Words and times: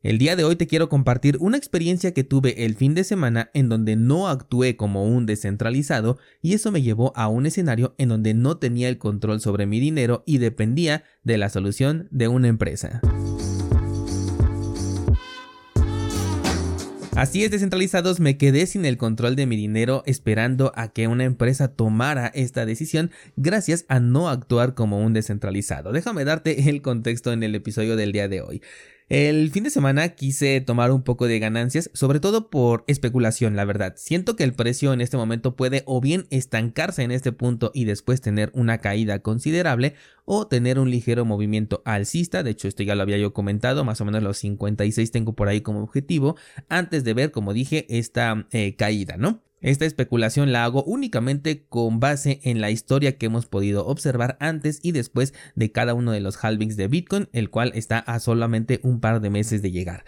El 0.00 0.18
día 0.18 0.36
de 0.36 0.44
hoy 0.44 0.54
te 0.54 0.68
quiero 0.68 0.88
compartir 0.88 1.38
una 1.40 1.56
experiencia 1.56 2.14
que 2.14 2.22
tuve 2.22 2.64
el 2.64 2.76
fin 2.76 2.94
de 2.94 3.02
semana 3.02 3.50
en 3.52 3.68
donde 3.68 3.96
no 3.96 4.28
actué 4.28 4.76
como 4.76 5.04
un 5.04 5.26
descentralizado 5.26 6.18
y 6.40 6.54
eso 6.54 6.70
me 6.70 6.82
llevó 6.82 7.12
a 7.16 7.26
un 7.26 7.46
escenario 7.46 7.96
en 7.98 8.10
donde 8.10 8.32
no 8.32 8.58
tenía 8.58 8.88
el 8.88 8.98
control 8.98 9.40
sobre 9.40 9.66
mi 9.66 9.80
dinero 9.80 10.22
y 10.24 10.38
dependía 10.38 11.02
de 11.24 11.36
la 11.36 11.48
solución 11.48 12.06
de 12.12 12.28
una 12.28 12.46
empresa. 12.46 13.00
Así 17.16 17.42
es, 17.42 17.50
descentralizados, 17.50 18.20
me 18.20 18.38
quedé 18.38 18.66
sin 18.66 18.84
el 18.84 18.98
control 18.98 19.34
de 19.34 19.46
mi 19.46 19.56
dinero 19.56 20.04
esperando 20.06 20.70
a 20.76 20.92
que 20.92 21.08
una 21.08 21.24
empresa 21.24 21.74
tomara 21.74 22.28
esta 22.28 22.64
decisión 22.64 23.10
gracias 23.34 23.84
a 23.88 23.98
no 23.98 24.28
actuar 24.28 24.74
como 24.74 25.04
un 25.04 25.12
descentralizado. 25.12 25.90
Déjame 25.90 26.24
darte 26.24 26.70
el 26.70 26.82
contexto 26.82 27.32
en 27.32 27.42
el 27.42 27.56
episodio 27.56 27.96
del 27.96 28.12
día 28.12 28.28
de 28.28 28.42
hoy. 28.42 28.62
El 29.08 29.50
fin 29.50 29.64
de 29.64 29.70
semana 29.70 30.10
quise 30.10 30.60
tomar 30.60 30.90
un 30.92 31.02
poco 31.02 31.26
de 31.26 31.38
ganancias, 31.38 31.90
sobre 31.94 32.20
todo 32.20 32.50
por 32.50 32.84
especulación, 32.88 33.56
la 33.56 33.64
verdad. 33.64 33.94
Siento 33.96 34.36
que 34.36 34.44
el 34.44 34.52
precio 34.52 34.92
en 34.92 35.00
este 35.00 35.16
momento 35.16 35.56
puede 35.56 35.82
o 35.86 36.02
bien 36.02 36.26
estancarse 36.28 37.04
en 37.04 37.10
este 37.10 37.32
punto 37.32 37.70
y 37.72 37.86
después 37.86 38.20
tener 38.20 38.50
una 38.52 38.78
caída 38.78 39.20
considerable 39.20 39.94
o 40.26 40.46
tener 40.46 40.78
un 40.78 40.90
ligero 40.90 41.24
movimiento 41.24 41.80
alcista. 41.86 42.42
De 42.42 42.50
hecho, 42.50 42.68
esto 42.68 42.82
ya 42.82 42.94
lo 42.94 43.02
había 43.02 43.16
yo 43.16 43.32
comentado, 43.32 43.82
más 43.82 43.98
o 44.02 44.04
menos 44.04 44.22
los 44.22 44.36
56 44.36 45.10
tengo 45.10 45.32
por 45.32 45.48
ahí 45.48 45.62
como 45.62 45.82
objetivo 45.82 46.36
antes 46.68 47.02
de 47.02 47.14
ver, 47.14 47.30
como 47.30 47.54
dije, 47.54 47.86
esta 47.88 48.46
eh, 48.52 48.76
caída, 48.76 49.16
¿no? 49.16 49.42
Esta 49.60 49.86
especulación 49.86 50.52
la 50.52 50.64
hago 50.64 50.84
únicamente 50.84 51.64
con 51.68 51.98
base 51.98 52.40
en 52.44 52.60
la 52.60 52.70
historia 52.70 53.18
que 53.18 53.26
hemos 53.26 53.46
podido 53.46 53.86
observar 53.86 54.36
antes 54.40 54.78
y 54.82 54.92
después 54.92 55.34
de 55.56 55.72
cada 55.72 55.94
uno 55.94 56.12
de 56.12 56.20
los 56.20 56.42
halvings 56.44 56.76
de 56.76 56.86
Bitcoin, 56.86 57.28
el 57.32 57.50
cual 57.50 57.72
está 57.74 57.98
a 57.98 58.20
solamente 58.20 58.78
un 58.84 59.00
par 59.00 59.20
de 59.20 59.30
meses 59.30 59.60
de 59.60 59.72
llegar. 59.72 60.04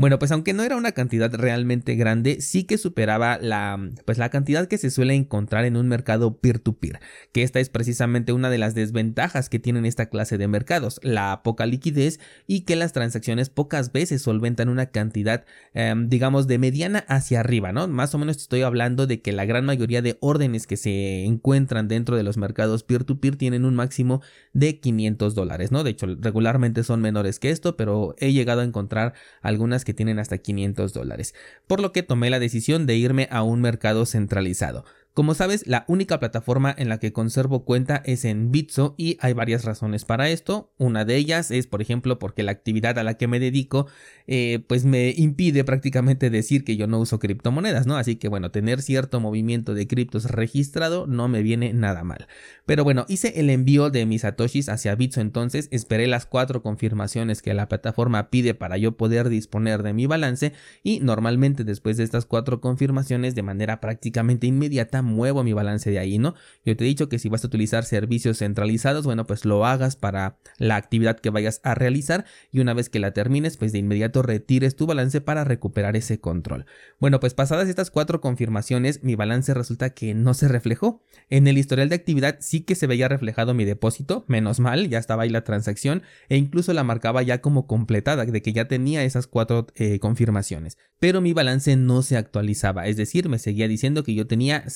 Bueno, 0.00 0.18
pues 0.18 0.32
aunque 0.32 0.54
no 0.54 0.62
era 0.62 0.76
una 0.76 0.92
cantidad 0.92 1.30
realmente 1.30 1.94
grande, 1.94 2.40
sí 2.40 2.64
que 2.64 2.78
superaba 2.78 3.36
la, 3.38 3.78
pues 4.06 4.16
la 4.16 4.30
cantidad 4.30 4.66
que 4.66 4.78
se 4.78 4.90
suele 4.90 5.12
encontrar 5.14 5.66
en 5.66 5.76
un 5.76 5.88
mercado 5.88 6.38
peer-to-peer, 6.38 7.00
que 7.32 7.42
esta 7.42 7.60
es 7.60 7.68
precisamente 7.68 8.32
una 8.32 8.48
de 8.48 8.56
las 8.56 8.74
desventajas 8.74 9.50
que 9.50 9.58
tienen 9.58 9.84
esta 9.84 10.06
clase 10.06 10.38
de 10.38 10.48
mercados, 10.48 11.00
la 11.02 11.42
poca 11.42 11.66
liquidez 11.66 12.18
y 12.46 12.62
que 12.62 12.76
las 12.76 12.94
transacciones 12.94 13.50
pocas 13.50 13.92
veces 13.92 14.22
solventan 14.22 14.70
una 14.70 14.86
cantidad, 14.86 15.44
em, 15.74 16.08
digamos, 16.08 16.46
de 16.46 16.56
mediana 16.56 17.00
hacia 17.06 17.40
arriba, 17.40 17.70
¿no? 17.72 17.86
Más 17.86 18.14
o 18.14 18.18
menos 18.18 18.38
estoy 18.38 18.62
hablando 18.62 19.06
de 19.06 19.20
que 19.20 19.32
la 19.32 19.44
gran 19.44 19.66
mayoría 19.66 20.00
de 20.00 20.16
órdenes 20.20 20.66
que 20.66 20.78
se 20.78 21.26
encuentran 21.26 21.88
dentro 21.88 22.16
de 22.16 22.22
los 22.22 22.38
mercados 22.38 22.84
peer-to-peer 22.84 23.36
tienen 23.36 23.66
un 23.66 23.74
máximo 23.74 24.22
de 24.54 24.80
500 24.80 25.34
dólares, 25.34 25.72
¿no? 25.72 25.84
De 25.84 25.90
hecho, 25.90 26.06
regularmente 26.18 26.84
son 26.84 27.02
menores 27.02 27.38
que 27.38 27.50
esto, 27.50 27.76
pero 27.76 28.14
he 28.16 28.32
llegado 28.32 28.62
a 28.62 28.64
encontrar 28.64 29.12
algunas 29.42 29.84
que 29.84 29.89
tienen 29.94 30.18
hasta 30.18 30.38
500 30.38 30.92
dólares, 30.92 31.34
por 31.66 31.80
lo 31.80 31.92
que 31.92 32.02
tomé 32.02 32.30
la 32.30 32.38
decisión 32.38 32.86
de 32.86 32.96
irme 32.96 33.28
a 33.30 33.42
un 33.42 33.60
mercado 33.60 34.06
centralizado. 34.06 34.84
Como 35.12 35.34
sabes, 35.34 35.66
la 35.66 35.84
única 35.88 36.20
plataforma 36.20 36.72
en 36.78 36.88
la 36.88 36.98
que 36.98 37.12
conservo 37.12 37.64
cuenta 37.64 38.00
es 38.06 38.24
en 38.24 38.52
Bitso 38.52 38.94
y 38.96 39.16
hay 39.20 39.32
varias 39.32 39.64
razones 39.64 40.04
para 40.04 40.30
esto. 40.30 40.72
Una 40.78 41.04
de 41.04 41.16
ellas 41.16 41.50
es, 41.50 41.66
por 41.66 41.82
ejemplo, 41.82 42.20
porque 42.20 42.44
la 42.44 42.52
actividad 42.52 42.96
a 42.96 43.02
la 43.02 43.14
que 43.14 43.26
me 43.26 43.40
dedico, 43.40 43.88
eh, 44.28 44.64
pues 44.68 44.84
me 44.84 45.12
impide 45.16 45.64
prácticamente 45.64 46.30
decir 46.30 46.62
que 46.62 46.76
yo 46.76 46.86
no 46.86 47.00
uso 47.00 47.18
criptomonedas, 47.18 47.88
¿no? 47.88 47.96
Así 47.96 48.16
que 48.16 48.28
bueno, 48.28 48.52
tener 48.52 48.82
cierto 48.82 49.18
movimiento 49.18 49.74
de 49.74 49.88
criptos 49.88 50.26
registrado 50.26 51.08
no 51.08 51.26
me 51.26 51.42
viene 51.42 51.72
nada 51.72 52.04
mal. 52.04 52.28
Pero 52.64 52.84
bueno, 52.84 53.04
hice 53.08 53.40
el 53.40 53.50
envío 53.50 53.90
de 53.90 54.06
mis 54.06 54.22
satoshis 54.22 54.68
hacia 54.68 54.94
Bitso 54.94 55.20
entonces, 55.20 55.66
esperé 55.72 56.06
las 56.06 56.24
cuatro 56.24 56.62
confirmaciones 56.62 57.42
que 57.42 57.52
la 57.52 57.68
plataforma 57.68 58.30
pide 58.30 58.54
para 58.54 58.78
yo 58.78 58.96
poder 58.96 59.28
disponer 59.28 59.82
de 59.82 59.92
mi 59.92 60.06
balance 60.06 60.52
y 60.84 61.00
normalmente 61.00 61.64
después 61.64 61.96
de 61.96 62.04
estas 62.04 62.26
cuatro 62.26 62.60
confirmaciones 62.60 63.34
de 63.34 63.42
manera 63.42 63.80
prácticamente 63.80 64.46
inmediata 64.46 64.99
muevo 65.02 65.42
mi 65.42 65.52
balance 65.52 65.90
de 65.90 65.98
ahí, 65.98 66.18
¿no? 66.18 66.34
Yo 66.64 66.76
te 66.76 66.84
he 66.84 66.86
dicho 66.86 67.08
que 67.08 67.18
si 67.18 67.28
vas 67.28 67.44
a 67.44 67.46
utilizar 67.46 67.84
servicios 67.84 68.38
centralizados, 68.38 69.04
bueno, 69.04 69.26
pues 69.26 69.44
lo 69.44 69.66
hagas 69.66 69.96
para 69.96 70.38
la 70.58 70.76
actividad 70.76 71.18
que 71.18 71.30
vayas 71.30 71.60
a 71.64 71.74
realizar 71.74 72.24
y 72.50 72.60
una 72.60 72.74
vez 72.74 72.88
que 72.88 72.98
la 72.98 73.12
termines, 73.12 73.56
pues 73.56 73.72
de 73.72 73.78
inmediato 73.78 74.22
retires 74.22 74.76
tu 74.76 74.86
balance 74.86 75.20
para 75.20 75.44
recuperar 75.44 75.96
ese 75.96 76.20
control. 76.20 76.66
Bueno, 76.98 77.20
pues 77.20 77.34
pasadas 77.34 77.68
estas 77.68 77.90
cuatro 77.90 78.20
confirmaciones, 78.20 79.02
mi 79.02 79.14
balance 79.14 79.54
resulta 79.54 79.90
que 79.90 80.14
no 80.14 80.34
se 80.34 80.48
reflejó. 80.48 81.02
En 81.28 81.46
el 81.46 81.58
historial 81.58 81.88
de 81.88 81.96
actividad 81.96 82.38
sí 82.40 82.62
que 82.62 82.74
se 82.74 82.86
veía 82.86 83.08
reflejado 83.08 83.54
mi 83.54 83.64
depósito, 83.64 84.24
menos 84.28 84.60
mal, 84.60 84.88
ya 84.88 84.98
estaba 84.98 85.24
ahí 85.24 85.30
la 85.30 85.44
transacción 85.44 86.02
e 86.28 86.36
incluso 86.36 86.72
la 86.72 86.84
marcaba 86.84 87.22
ya 87.22 87.40
como 87.40 87.66
completada, 87.66 88.24
de 88.24 88.42
que 88.42 88.52
ya 88.52 88.68
tenía 88.68 89.04
esas 89.04 89.26
cuatro 89.26 89.66
eh, 89.74 89.98
confirmaciones. 89.98 90.78
Pero 90.98 91.20
mi 91.20 91.32
balance 91.32 91.76
no 91.76 92.02
se 92.02 92.16
actualizaba, 92.16 92.86
es 92.86 92.96
decir, 92.96 93.28
me 93.28 93.38
seguía 93.38 93.68
diciendo 93.68 94.04
que 94.04 94.14
yo 94.14 94.26
tenía 94.26 94.68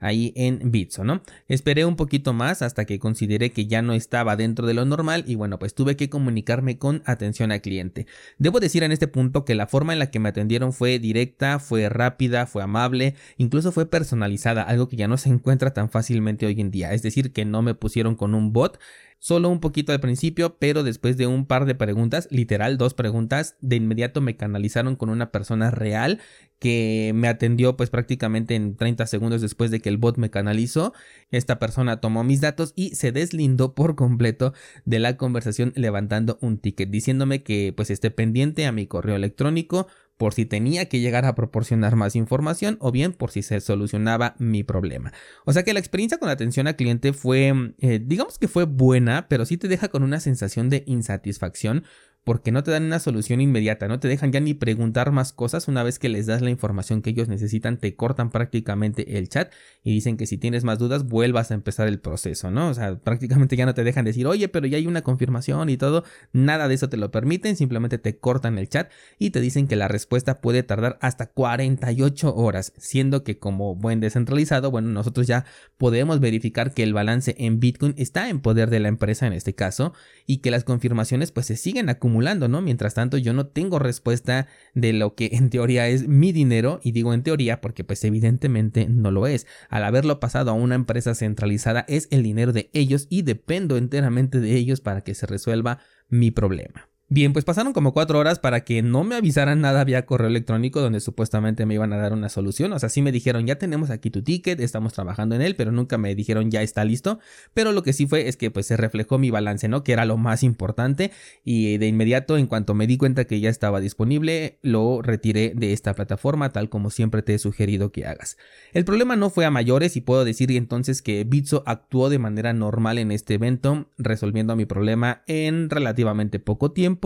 ahí 0.00 0.32
en 0.36 0.70
Bitso, 0.70 1.04
¿no? 1.04 1.22
Esperé 1.48 1.84
un 1.84 1.96
poquito 1.96 2.32
más 2.32 2.62
hasta 2.62 2.84
que 2.84 2.98
consideré 2.98 3.52
que 3.52 3.66
ya 3.66 3.82
no 3.82 3.92
estaba 3.92 4.36
dentro 4.36 4.66
de 4.66 4.74
lo 4.74 4.84
normal 4.84 5.24
y 5.26 5.34
bueno, 5.34 5.58
pues 5.58 5.74
tuve 5.74 5.96
que 5.96 6.10
comunicarme 6.10 6.78
con 6.78 7.02
atención 7.06 7.52
al 7.52 7.60
cliente. 7.60 8.06
Debo 8.38 8.60
decir 8.60 8.82
en 8.82 8.92
este 8.92 9.08
punto 9.08 9.44
que 9.44 9.54
la 9.54 9.66
forma 9.66 9.92
en 9.92 9.98
la 9.98 10.10
que 10.10 10.18
me 10.18 10.28
atendieron 10.28 10.72
fue 10.72 10.98
directa, 10.98 11.58
fue 11.58 11.88
rápida, 11.88 12.46
fue 12.46 12.62
amable, 12.62 13.14
incluso 13.36 13.72
fue 13.72 13.86
personalizada, 13.86 14.62
algo 14.62 14.88
que 14.88 14.96
ya 14.96 15.08
no 15.08 15.16
se 15.16 15.30
encuentra 15.30 15.72
tan 15.72 15.90
fácilmente 15.90 16.46
hoy 16.46 16.60
en 16.60 16.70
día, 16.70 16.92
es 16.92 17.02
decir, 17.02 17.32
que 17.32 17.44
no 17.44 17.62
me 17.62 17.74
pusieron 17.74 18.14
con 18.14 18.34
un 18.34 18.52
bot, 18.52 18.78
solo 19.18 19.48
un 19.48 19.60
poquito 19.60 19.92
al 19.92 20.00
principio, 20.00 20.56
pero 20.58 20.82
después 20.82 21.16
de 21.16 21.26
un 21.26 21.46
par 21.46 21.64
de 21.64 21.74
preguntas, 21.74 22.28
literal 22.30 22.78
dos 22.78 22.94
preguntas, 22.94 23.56
de 23.60 23.76
inmediato 23.76 24.20
me 24.20 24.36
canalizaron 24.36 24.96
con 24.96 25.10
una 25.10 25.30
persona 25.30 25.70
real 25.70 26.20
que 26.58 27.12
me 27.14 27.28
atendió 27.28 27.76
pues 27.76 27.90
prácticamente 27.90 28.54
en 28.54 28.76
30 28.76 29.06
segundos 29.06 29.40
después 29.40 29.70
de 29.70 29.80
que 29.80 29.88
el 29.88 29.96
bot 29.96 30.16
me 30.16 30.30
canalizó. 30.30 30.92
Esta 31.30 31.58
persona 31.58 32.00
tomó 32.00 32.24
mis 32.24 32.40
datos 32.40 32.72
y 32.74 32.94
se 32.96 33.12
deslindó 33.12 33.74
por 33.74 33.94
completo 33.94 34.54
de 34.84 34.98
la 34.98 35.16
conversación 35.16 35.72
levantando 35.76 36.38
un 36.40 36.58
ticket 36.58 36.90
diciéndome 36.90 37.42
que 37.42 37.72
pues 37.76 37.90
esté 37.90 38.10
pendiente 38.10 38.66
a 38.66 38.72
mi 38.72 38.86
correo 38.86 39.16
electrónico 39.16 39.86
por 40.18 40.34
si 40.34 40.44
tenía 40.44 40.88
que 40.88 41.00
llegar 41.00 41.24
a 41.24 41.34
proporcionar 41.34 41.96
más 41.96 42.16
información 42.16 42.76
o 42.80 42.92
bien 42.92 43.12
por 43.12 43.30
si 43.30 43.42
se 43.42 43.60
solucionaba 43.60 44.34
mi 44.38 44.64
problema. 44.64 45.12
O 45.46 45.52
sea 45.52 45.62
que 45.62 45.72
la 45.72 45.78
experiencia 45.78 46.18
con 46.18 46.28
atención 46.28 46.66
al 46.66 46.76
cliente 46.76 47.12
fue, 47.12 47.72
eh, 47.78 48.00
digamos 48.04 48.38
que 48.38 48.48
fue 48.48 48.64
buena, 48.64 49.28
pero 49.28 49.46
sí 49.46 49.56
te 49.56 49.68
deja 49.68 49.88
con 49.88 50.02
una 50.02 50.20
sensación 50.20 50.68
de 50.68 50.82
insatisfacción 50.86 51.84
porque 52.28 52.52
no 52.52 52.62
te 52.62 52.70
dan 52.70 52.82
una 52.82 52.98
solución 52.98 53.40
inmediata, 53.40 53.88
no 53.88 54.00
te 54.00 54.06
dejan 54.06 54.32
ya 54.32 54.40
ni 54.40 54.52
preguntar 54.52 55.12
más 55.12 55.32
cosas 55.32 55.66
una 55.66 55.82
vez 55.82 55.98
que 55.98 56.10
les 56.10 56.26
das 56.26 56.42
la 56.42 56.50
información 56.50 57.00
que 57.00 57.08
ellos 57.08 57.26
necesitan, 57.26 57.78
te 57.78 57.96
cortan 57.96 58.28
prácticamente 58.28 59.16
el 59.16 59.30
chat 59.30 59.50
y 59.82 59.94
dicen 59.94 60.18
que 60.18 60.26
si 60.26 60.36
tienes 60.36 60.62
más 60.62 60.78
dudas 60.78 61.08
vuelvas 61.08 61.50
a 61.50 61.54
empezar 61.54 61.88
el 61.88 62.00
proceso, 62.00 62.50
¿no? 62.50 62.68
O 62.68 62.74
sea, 62.74 62.98
prácticamente 62.98 63.56
ya 63.56 63.64
no 63.64 63.72
te 63.72 63.82
dejan 63.82 64.04
decir, 64.04 64.26
oye, 64.26 64.46
pero 64.48 64.66
ya 64.66 64.76
hay 64.76 64.86
una 64.86 65.00
confirmación 65.00 65.70
y 65.70 65.78
todo, 65.78 66.04
nada 66.34 66.68
de 66.68 66.74
eso 66.74 66.90
te 66.90 66.98
lo 66.98 67.10
permiten, 67.10 67.56
simplemente 67.56 67.96
te 67.96 68.18
cortan 68.18 68.58
el 68.58 68.68
chat 68.68 68.90
y 69.18 69.30
te 69.30 69.40
dicen 69.40 69.66
que 69.66 69.76
la 69.76 69.88
respuesta 69.88 70.42
puede 70.42 70.62
tardar 70.62 70.98
hasta 71.00 71.30
48 71.30 72.34
horas, 72.34 72.74
siendo 72.76 73.24
que 73.24 73.38
como 73.38 73.74
buen 73.74 74.00
descentralizado, 74.00 74.70
bueno, 74.70 74.90
nosotros 74.90 75.26
ya 75.26 75.46
podemos 75.78 76.20
verificar 76.20 76.74
que 76.74 76.82
el 76.82 76.92
balance 76.92 77.34
en 77.38 77.58
Bitcoin 77.58 77.94
está 77.96 78.28
en 78.28 78.40
poder 78.40 78.68
de 78.68 78.80
la 78.80 78.88
empresa 78.88 79.26
en 79.26 79.32
este 79.32 79.54
caso 79.54 79.94
y 80.26 80.42
que 80.42 80.50
las 80.50 80.64
confirmaciones 80.64 81.32
pues 81.32 81.46
se 81.46 81.56
siguen 81.56 81.88
acumulando 81.88 82.17
Mientras 82.62 82.94
tanto, 82.94 83.16
yo 83.16 83.32
no 83.32 83.46
tengo 83.46 83.78
respuesta 83.78 84.46
de 84.74 84.92
lo 84.92 85.14
que 85.14 85.30
en 85.32 85.50
teoría 85.50 85.88
es 85.88 86.08
mi 86.08 86.32
dinero, 86.32 86.80
y 86.82 86.92
digo 86.92 87.14
en 87.14 87.22
teoría 87.22 87.60
porque 87.60 87.84
pues 87.84 88.04
evidentemente 88.04 88.86
no 88.88 89.10
lo 89.10 89.26
es. 89.26 89.46
Al 89.68 89.84
haberlo 89.84 90.20
pasado 90.20 90.50
a 90.50 90.54
una 90.54 90.74
empresa 90.74 91.14
centralizada 91.14 91.84
es 91.88 92.08
el 92.10 92.22
dinero 92.22 92.52
de 92.52 92.70
ellos 92.72 93.06
y 93.10 93.22
dependo 93.22 93.76
enteramente 93.76 94.40
de 94.40 94.54
ellos 94.54 94.80
para 94.80 95.02
que 95.02 95.14
se 95.14 95.26
resuelva 95.26 95.80
mi 96.08 96.30
problema. 96.30 96.88
Bien, 97.10 97.32
pues 97.32 97.46
pasaron 97.46 97.72
como 97.72 97.94
cuatro 97.94 98.18
horas 98.18 98.38
para 98.38 98.64
que 98.64 98.82
no 98.82 99.02
me 99.02 99.14
avisaran 99.14 99.62
nada 99.62 99.82
vía 99.82 100.04
correo 100.04 100.28
electrónico 100.28 100.82
donde 100.82 101.00
supuestamente 101.00 101.64
me 101.64 101.72
iban 101.72 101.90
a 101.94 101.96
dar 101.96 102.12
una 102.12 102.28
solución. 102.28 102.70
O 102.74 102.78
sea, 102.78 102.90
sí 102.90 103.00
me 103.00 103.12
dijeron, 103.12 103.46
ya 103.46 103.56
tenemos 103.56 103.88
aquí 103.88 104.10
tu 104.10 104.20
ticket, 104.20 104.60
estamos 104.60 104.92
trabajando 104.92 105.34
en 105.34 105.40
él, 105.40 105.56
pero 105.56 105.72
nunca 105.72 105.96
me 105.96 106.14
dijeron, 106.14 106.50
ya 106.50 106.60
está 106.60 106.84
listo. 106.84 107.18
Pero 107.54 107.72
lo 107.72 107.82
que 107.82 107.94
sí 107.94 108.06
fue 108.06 108.28
es 108.28 108.36
que 108.36 108.50
pues 108.50 108.66
se 108.66 108.76
reflejó 108.76 109.16
mi 109.16 109.30
balance, 109.30 109.68
¿no? 109.68 109.84
Que 109.84 109.94
era 109.94 110.04
lo 110.04 110.18
más 110.18 110.42
importante. 110.42 111.10
Y 111.44 111.78
de 111.78 111.86
inmediato, 111.86 112.36
en 112.36 112.46
cuanto 112.46 112.74
me 112.74 112.86
di 112.86 112.98
cuenta 112.98 113.24
que 113.24 113.40
ya 113.40 113.48
estaba 113.48 113.80
disponible, 113.80 114.58
lo 114.60 115.00
retiré 115.00 115.54
de 115.56 115.72
esta 115.72 115.94
plataforma, 115.94 116.52
tal 116.52 116.68
como 116.68 116.90
siempre 116.90 117.22
te 117.22 117.32
he 117.32 117.38
sugerido 117.38 117.90
que 117.90 118.04
hagas. 118.04 118.36
El 118.74 118.84
problema 118.84 119.16
no 119.16 119.30
fue 119.30 119.46
a 119.46 119.50
mayores 119.50 119.96
y 119.96 120.02
puedo 120.02 120.26
decir 120.26 120.52
entonces 120.52 121.00
que 121.00 121.24
Bitso 121.24 121.62
actuó 121.64 122.10
de 122.10 122.18
manera 122.18 122.52
normal 122.52 122.98
en 122.98 123.12
este 123.12 123.32
evento, 123.32 123.86
resolviendo 123.96 124.56
mi 124.56 124.66
problema 124.66 125.22
en 125.26 125.70
relativamente 125.70 126.38
poco 126.38 126.72
tiempo 126.72 126.97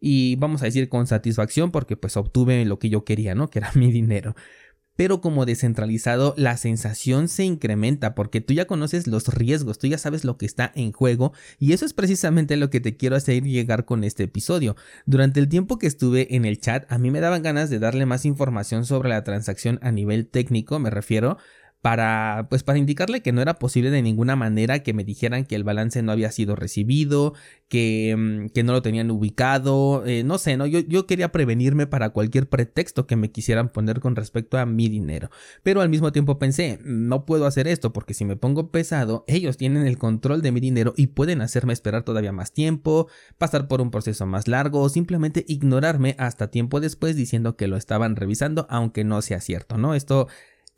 y 0.00 0.36
vamos 0.36 0.62
a 0.62 0.66
decir 0.66 0.88
con 0.88 1.06
satisfacción 1.06 1.70
porque 1.70 1.96
pues 1.96 2.16
obtuve 2.16 2.64
lo 2.64 2.78
que 2.78 2.90
yo 2.90 3.04
quería, 3.04 3.34
¿no? 3.34 3.48
Que 3.48 3.60
era 3.60 3.70
mi 3.74 3.92
dinero. 3.92 4.34
pero 4.94 5.20
como 5.20 5.46
descentralizado 5.46 6.34
la 6.36 6.56
sensación 6.56 7.28
se 7.28 7.44
incrementa 7.44 8.14
porque 8.14 8.40
tú 8.40 8.52
ya 8.52 8.66
conoces 8.66 9.06
los 9.06 9.28
riesgos, 9.28 9.78
tú 9.78 9.86
ya 9.86 9.98
sabes 9.98 10.24
lo 10.24 10.36
que 10.36 10.46
está 10.46 10.70
en 10.74 10.92
juego 10.92 11.32
y 11.58 11.72
eso 11.72 11.86
es 11.86 11.94
precisamente 11.94 12.56
lo 12.56 12.68
que 12.70 12.80
te 12.80 12.96
quiero 12.96 13.16
hacer 13.16 13.42
llegar 13.42 13.84
con 13.84 14.04
este 14.04 14.24
episodio. 14.24 14.76
Durante 15.06 15.40
el 15.40 15.48
tiempo 15.48 15.78
que 15.78 15.86
estuve 15.86 16.34
en 16.36 16.44
el 16.44 16.60
chat 16.60 16.90
a 16.92 16.98
mí 16.98 17.10
me 17.10 17.20
daban 17.20 17.42
ganas 17.42 17.70
de 17.70 17.78
darle 17.78 18.06
más 18.06 18.24
información 18.24 18.84
sobre 18.84 19.08
la 19.08 19.24
transacción 19.24 19.78
a 19.82 19.90
nivel 19.92 20.26
técnico, 20.26 20.78
me 20.78 20.90
refiero 20.90 21.38
para 21.82 22.46
pues 22.48 22.62
para 22.62 22.78
indicarle 22.78 23.22
que 23.22 23.32
no 23.32 23.42
era 23.42 23.58
posible 23.58 23.90
de 23.90 24.02
ninguna 24.02 24.36
manera 24.36 24.84
que 24.84 24.94
me 24.94 25.02
dijeran 25.02 25.44
que 25.44 25.56
el 25.56 25.64
balance 25.64 26.00
no 26.00 26.12
había 26.12 26.30
sido 26.30 26.54
recibido, 26.54 27.34
que, 27.68 28.14
mm, 28.16 28.50
que 28.50 28.62
no 28.62 28.72
lo 28.72 28.82
tenían 28.82 29.10
ubicado, 29.10 30.04
eh, 30.06 30.22
no 30.22 30.38
sé, 30.38 30.56
no 30.56 30.66
yo, 30.66 30.78
yo 30.78 31.06
quería 31.06 31.32
prevenirme 31.32 31.88
para 31.88 32.10
cualquier 32.10 32.48
pretexto 32.48 33.08
que 33.08 33.16
me 33.16 33.32
quisieran 33.32 33.68
poner 33.68 33.98
con 33.98 34.14
respecto 34.14 34.58
a 34.58 34.64
mi 34.64 34.88
dinero, 34.88 35.30
pero 35.64 35.80
al 35.80 35.88
mismo 35.88 36.12
tiempo 36.12 36.38
pensé 36.38 36.78
no 36.84 37.26
puedo 37.26 37.46
hacer 37.46 37.66
esto 37.66 37.92
porque 37.92 38.14
si 38.14 38.24
me 38.24 38.36
pongo 38.36 38.70
pesado 38.70 39.24
ellos 39.26 39.56
tienen 39.56 39.84
el 39.84 39.98
control 39.98 40.40
de 40.40 40.52
mi 40.52 40.60
dinero 40.60 40.94
y 40.96 41.08
pueden 41.08 41.40
hacerme 41.40 41.72
esperar 41.72 42.04
todavía 42.04 42.30
más 42.30 42.52
tiempo, 42.52 43.08
pasar 43.38 43.66
por 43.66 43.80
un 43.80 43.90
proceso 43.90 44.24
más 44.24 44.46
largo 44.46 44.80
o 44.82 44.88
simplemente 44.88 45.44
ignorarme 45.48 46.14
hasta 46.18 46.48
tiempo 46.48 46.78
después 46.78 47.16
diciendo 47.16 47.56
que 47.56 47.66
lo 47.66 47.76
estaban 47.76 48.14
revisando 48.14 48.68
aunque 48.70 49.02
no 49.02 49.20
sea 49.20 49.40
cierto, 49.40 49.78
¿no? 49.78 49.96
Esto 49.96 50.28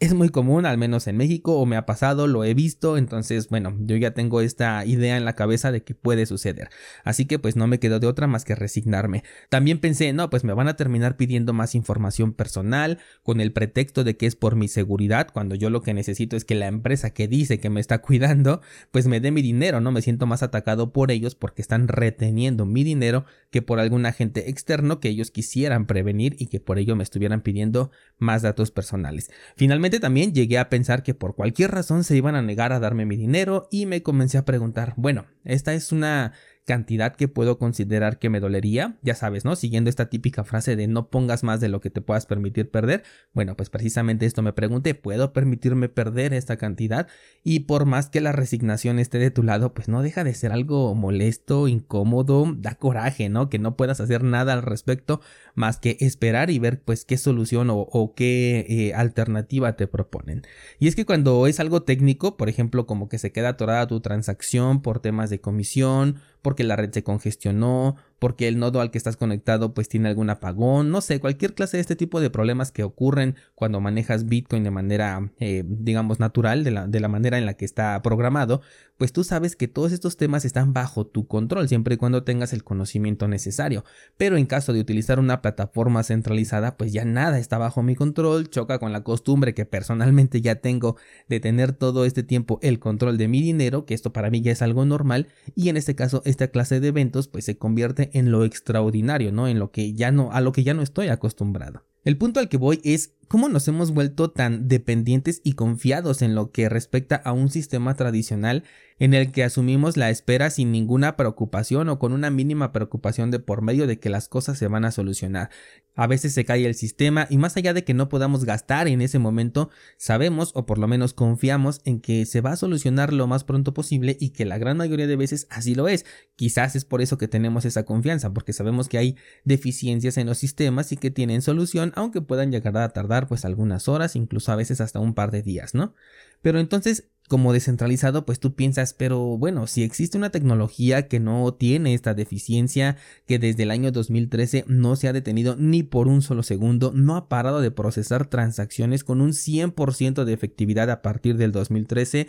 es 0.00 0.12
muy 0.12 0.29
común, 0.29 0.67
al 0.67 0.76
menos 0.76 1.06
en 1.06 1.17
México, 1.17 1.58
o 1.58 1.67
me 1.67 1.76
ha 1.76 1.87
pasado, 1.87 2.26
lo 2.26 2.44
he 2.44 2.52
visto, 2.52 2.99
entonces, 2.99 3.49
bueno, 3.49 3.76
yo 3.81 3.96
ya 3.96 4.12
tengo 4.12 4.41
esta 4.41 4.85
idea 4.85 5.17
en 5.17 5.25
la 5.25 5.35
cabeza 5.35 5.70
de 5.70 5.85
que 5.85 5.94
puede 5.94 6.26
suceder. 6.26 6.69
Así 7.05 7.26
que 7.26 7.38
pues 7.38 7.55
no 7.55 7.69
me 7.69 7.79
quedó 7.79 8.00
de 8.00 8.08
otra 8.08 8.26
más 8.26 8.44
que 8.44 8.56
resignarme. 8.56 9.23
También 9.50 9.79
pensé, 9.79 10.12
no, 10.12 10.31
pues 10.31 10.43
me 10.43 10.52
van 10.52 10.67
a 10.67 10.76
terminar 10.76 11.17
pidiendo 11.17 11.52
más 11.52 11.76
información 11.76 12.32
personal 12.32 12.99
con 13.23 13.41
el 13.41 13.52
pretexto 13.52 14.02
de 14.02 14.17
que 14.17 14.26
es 14.26 14.35
por 14.35 14.56
mi 14.56 14.67
seguridad, 14.67 15.29
cuando 15.32 15.55
yo 15.55 15.70
lo 15.70 15.82
que 15.82 15.94
necesito 15.94 16.37
es 16.37 16.44
que 16.44 16.56
la 16.56 16.67
empresa 16.67 17.11
que 17.11 17.29
dice 17.29 17.61
que 17.61 17.70
me 17.70 17.81
está 17.81 17.99
cuidando, 18.02 18.61
pues 18.90 19.06
me 19.06 19.20
dé 19.20 19.31
mi 19.31 19.43
dinero, 19.43 19.81
¿no? 19.81 19.93
Me 19.93 20.02
siento 20.02 20.26
más 20.26 20.43
atacado 20.43 20.93
por 20.93 21.12
ellos 21.12 21.37
porque 21.37 21.62
están 21.62 21.87
reteniendo 21.87 22.67
mi 22.67 22.82
dinero 22.82 23.26
que 23.50 23.62
por 23.62 23.79
algún 23.79 24.06
agente 24.06 24.50
externo 24.50 24.99
que 24.99 25.08
ellos 25.08 25.31
quisieran 25.31 25.87
prevenir 25.87 26.35
y 26.38 26.49
que 26.49 26.58
por 26.58 26.79
ello 26.79 26.97
me 26.97 27.05
estuvieran 27.05 27.43
pidiendo 27.43 27.93
más 28.19 28.43
datos 28.43 28.73
personales. 28.73 29.31
Finalmente 29.56 29.83
también 29.90 30.32
llegué 30.32 30.58
a 30.58 30.69
pensar 30.69 31.02
que 31.02 31.14
por 31.14 31.34
cualquier 31.34 31.70
razón 31.70 32.04
se 32.04 32.16
iban 32.16 32.34
a 32.34 32.42
negar 32.42 32.72
a 32.72 32.81
darme 32.81 33.06
mi 33.06 33.16
dinero 33.16 33.69
y 33.70 33.86
me 33.86 34.02
comencé 34.02 34.38
a 34.38 34.44
preguntar, 34.44 34.94
bueno, 34.96 35.26
esta 35.44 35.75
es 35.75 35.92
una 35.92 36.32
cantidad 36.64 37.14
que 37.14 37.28
puedo 37.28 37.58
considerar 37.58 38.19
que 38.19 38.31
me 38.31 38.40
dolería, 38.40 38.96
ya 39.02 39.14
sabes, 39.14 39.44
¿no? 39.44 39.55
Siguiendo 39.55 39.90
esta 39.90 40.08
típica 40.08 40.44
frase 40.44 40.76
de 40.76 40.87
no 40.88 41.08
pongas 41.08 41.44
más 41.44 41.61
de 41.61 41.69
lo 41.69 41.81
que 41.81 41.90
te 41.90 42.00
puedas 42.00 42.26
permitir 42.26 42.70
perder. 42.70 43.02
Bueno, 43.32 43.56
pues 43.56 43.70
precisamente 43.70 44.25
esto 44.26 44.43
me 44.43 44.52
pregunté, 44.52 44.94
¿puedo 44.94 45.32
permitirme 45.32 45.88
perder 45.88 46.32
esta 46.32 46.56
cantidad? 46.56 47.06
Y 47.43 47.61
por 47.61 47.84
más 47.84 48.08
que 48.08 48.20
la 48.20 48.32
resignación 48.32 48.99
esté 48.99 49.19
de 49.19 49.31
tu 49.31 49.43
lado, 49.43 49.75
pues 49.75 49.88
no 49.88 50.02
deja 50.02 50.25
de 50.25 50.34
ser 50.34 50.52
algo 50.52 50.94
molesto, 50.94 51.69
incómodo, 51.69 52.55
da 52.56 52.76
coraje, 52.76 53.28
¿no? 53.28 53.50
Que 53.50 53.58
no 53.58 53.76
puedas 53.76 54.00
hacer 54.00 54.22
nada 54.25 54.55
al 54.55 54.62
respecto 54.62 55.20
más 55.55 55.78
que 55.78 55.99
esperar 56.00 56.50
y 56.50 56.58
ver 56.58 56.81
pues 56.82 57.05
qué 57.05 57.19
solución 57.19 57.69
o, 57.70 58.14
qué 58.16 58.66
eh, 58.69 58.94
alternativa 58.94 59.76
te 59.76 59.87
proponen. 59.87 60.43
Y 60.78 60.88
es 60.88 60.96
que 60.96 61.05
cuando 61.05 61.46
es 61.46 61.61
algo 61.61 61.82
técnico, 61.82 62.37
por 62.37 62.49
ejemplo, 62.49 62.87
como 62.87 63.08
que 63.08 63.19
se 63.19 63.32
queda 63.32 63.50
atorada 63.50 63.87
tu 63.87 64.00
transacción 64.00 64.82
por 64.82 65.00
temas 65.00 65.31
de 65.31 65.40
comisión, 65.40 66.20
porque 66.54 66.62
la 66.62 66.76
red 66.76 66.92
se 66.92 67.02
congestionó, 67.02 67.96
porque 68.25 68.49
el 68.49 68.59
nodo 68.59 68.81
al 68.81 68.91
que 68.91 68.97
estás 68.97 69.19
conectado 69.19 69.75
pues 69.75 69.91
tiene 69.91 70.09
algún 70.09 70.31
apagón, 70.31 70.91
no 70.91 71.03
sé, 71.03 71.21
cualquier 71.21 71.53
clase 71.53 71.76
de 71.76 71.82
este 71.82 71.94
tipo 71.94 72.23
de 72.23 72.31
problemas 72.31 72.73
que 72.73 72.82
ocurren 72.82 73.37
cuando 73.55 73.82
manejas 73.82 74.25
Bitcoin 74.25 74.65
de 74.65 74.71
manera, 74.71 75.31
eh, 75.41 75.62
digamos, 75.67 76.21
natural, 76.21 76.65
de 76.65 76.71
la, 76.71 76.87
de 76.87 77.00
la 77.00 77.09
manera 77.09 77.37
en 77.37 77.44
la 77.44 77.53
que 77.53 77.67
está 77.67 78.00
programado, 78.00 78.62
pues 78.97 79.12
tú 79.12 79.25
sabes 79.25 79.56
que 79.56 79.69
todos 79.69 79.93
estos 79.93 80.17
temas 80.17 80.44
están 80.44 80.73
bajo 80.73 81.06
tu 81.06 81.26
control 81.26 81.69
siempre 81.69 81.97
y 81.97 81.99
cuando 81.99 82.23
tengas 82.23 82.53
el 82.53 82.65
conocimiento 82.65 83.29
necesario. 83.29 83.85
Pero 84.17 84.37
en 84.37 84.47
caso 84.47 84.73
de 84.73 84.81
utilizar 84.81 85.19
una 85.19 85.43
plataforma 85.43 86.03
centralizada, 86.03 86.76
pues 86.76 86.93
ya 86.93 87.05
nada 87.05 87.38
está 87.38 87.59
bajo 87.59 87.82
mi 87.82 87.94
control, 87.97 88.49
choca 88.49 88.79
con 88.79 88.93
la 88.93 89.03
costumbre 89.03 89.53
que 89.53 89.67
personalmente 89.67 90.41
ya 90.41 90.56
tengo 90.56 90.97
de 91.29 91.41
tener 91.41 91.73
todo 91.73 92.05
este 92.05 92.23
tiempo 92.23 92.59
el 92.62 92.79
control 92.79 93.19
de 93.19 93.29
mi 93.29 93.43
dinero, 93.43 93.85
que 93.85 93.94
esto 93.94 94.12
para 94.12 94.31
mí 94.31 94.41
ya 94.41 94.53
es 94.53 94.62
algo 94.62 94.85
normal, 94.85 95.29
y 95.55 95.69
en 95.69 95.76
este 95.76 95.94
caso 95.94 96.23
esta 96.25 96.49
clase 96.49 96.81
de 96.81 96.88
eventos 96.88 97.29
pues 97.29 97.44
se 97.44 97.59
convierte 97.59 98.13
en 98.14 98.31
lo 98.31 98.44
extraordinario, 98.44 99.32
¿no? 99.32 99.49
En 99.49 99.58
lo 99.58 99.70
que 99.70 99.93
ya 99.93 100.11
no, 100.12 100.32
a 100.32 100.40
lo 100.40 100.52
que 100.52 100.62
ya 100.64 100.72
no 100.72 100.82
estoy 100.82 101.08
acostumbrado. 101.08 101.84
El 102.04 102.18
punto 102.18 102.38
al 102.38 102.50
que 102.50 102.58
voy 102.58 102.80
es 102.84 103.14
cómo 103.28 103.48
nos 103.48 103.66
hemos 103.66 103.92
vuelto 103.92 104.30
tan 104.30 104.68
dependientes 104.68 105.40
y 105.42 105.54
confiados 105.54 106.20
en 106.20 106.34
lo 106.34 106.52
que 106.52 106.68
respecta 106.68 107.16
a 107.16 107.32
un 107.32 107.50
sistema 107.50 107.94
tradicional 107.94 108.64
en 108.98 109.14
el 109.14 109.32
que 109.32 109.42
asumimos 109.42 109.96
la 109.96 110.10
espera 110.10 110.50
sin 110.50 110.70
ninguna 110.70 111.16
preocupación 111.16 111.88
o 111.88 111.98
con 111.98 112.12
una 112.12 112.30
mínima 112.30 112.72
preocupación 112.72 113.30
de 113.30 113.40
por 113.40 113.62
medio 113.62 113.86
de 113.86 113.98
que 113.98 114.08
las 114.08 114.28
cosas 114.28 114.58
se 114.58 114.68
van 114.68 114.84
a 114.84 114.92
solucionar. 114.92 115.50
A 115.96 116.06
veces 116.06 116.32
se 116.34 116.44
cae 116.44 116.66
el 116.66 116.74
sistema 116.74 117.26
y 117.30 117.38
más 117.38 117.56
allá 117.56 117.72
de 117.72 117.84
que 117.84 117.94
no 117.94 118.08
podamos 118.08 118.44
gastar 118.44 118.88
en 118.88 119.00
ese 119.00 119.18
momento, 119.18 119.70
sabemos 119.96 120.52
o 120.54 120.66
por 120.66 120.78
lo 120.78 120.88
menos 120.88 121.12
confiamos 121.12 121.80
en 121.84 122.00
que 122.00 122.26
se 122.26 122.40
va 122.40 122.52
a 122.52 122.56
solucionar 122.56 123.12
lo 123.12 123.26
más 123.26 123.44
pronto 123.44 123.74
posible 123.74 124.16
y 124.20 124.30
que 124.30 124.44
la 124.44 124.58
gran 124.58 124.76
mayoría 124.76 125.06
de 125.06 125.16
veces 125.16 125.46
así 125.50 125.74
lo 125.74 125.88
es. 125.88 126.04
Quizás 126.36 126.76
es 126.76 126.84
por 126.84 127.00
eso 127.00 127.18
que 127.18 127.28
tenemos 127.28 127.64
esa 127.64 127.84
confianza, 127.84 128.32
porque 128.32 128.52
sabemos 128.52 128.88
que 128.88 128.98
hay 128.98 129.16
deficiencias 129.44 130.18
en 130.18 130.26
los 130.26 130.38
sistemas 130.38 130.90
y 130.92 130.96
que 130.96 131.10
tienen 131.10 131.42
solución, 131.42 131.92
aunque 131.94 132.20
puedan 132.20 132.52
llegar 132.52 132.76
a 132.76 132.88
tardar 132.91 133.29
pues 133.29 133.44
algunas 133.44 133.88
horas, 133.88 134.17
incluso 134.17 134.52
a 134.52 134.56
veces 134.56 134.81
hasta 134.81 135.00
un 135.00 135.14
par 135.14 135.31
de 135.31 135.43
días, 135.43 135.75
¿no? 135.75 135.94
Pero 136.43 136.58
entonces 136.61 137.08
como 137.29 137.55
descentralizado, 137.55 138.26
pues 138.26 138.38
tú 138.38 138.55
piensas, 138.55 138.93
pero 138.93 139.38
bueno, 139.38 139.67
si 139.67 139.82
existe 139.82 140.19
una 140.19 140.31
tecnología 140.31 141.08
que 141.08 141.20
no 141.20 141.55
tiene 141.55 141.94
esta 141.94 142.12
deficiencia, 142.12 142.96
que 143.26 143.38
desde 143.38 143.62
el 143.62 143.70
año 143.70 143.93
2013 143.93 144.64
no 144.69 144.94
se 144.96 145.08
ha 145.08 145.12
detenido 145.14 145.56
ni 145.56 145.82
por 145.82 146.06
un 146.06 146.20
solo 146.20 146.43
segundo, 146.43 146.93
no 146.94 147.17
ha 147.17 147.29
parado 147.29 147.61
de 147.61 147.70
procesar 147.70 148.26
transacciones 148.26 149.05
con 149.05 149.23
un 149.23 149.32
100% 149.32 150.25
de 150.25 150.32
efectividad 150.35 150.90
a 150.90 151.00
partir 151.00 151.38
del 151.38 151.52
2013, 151.52 152.29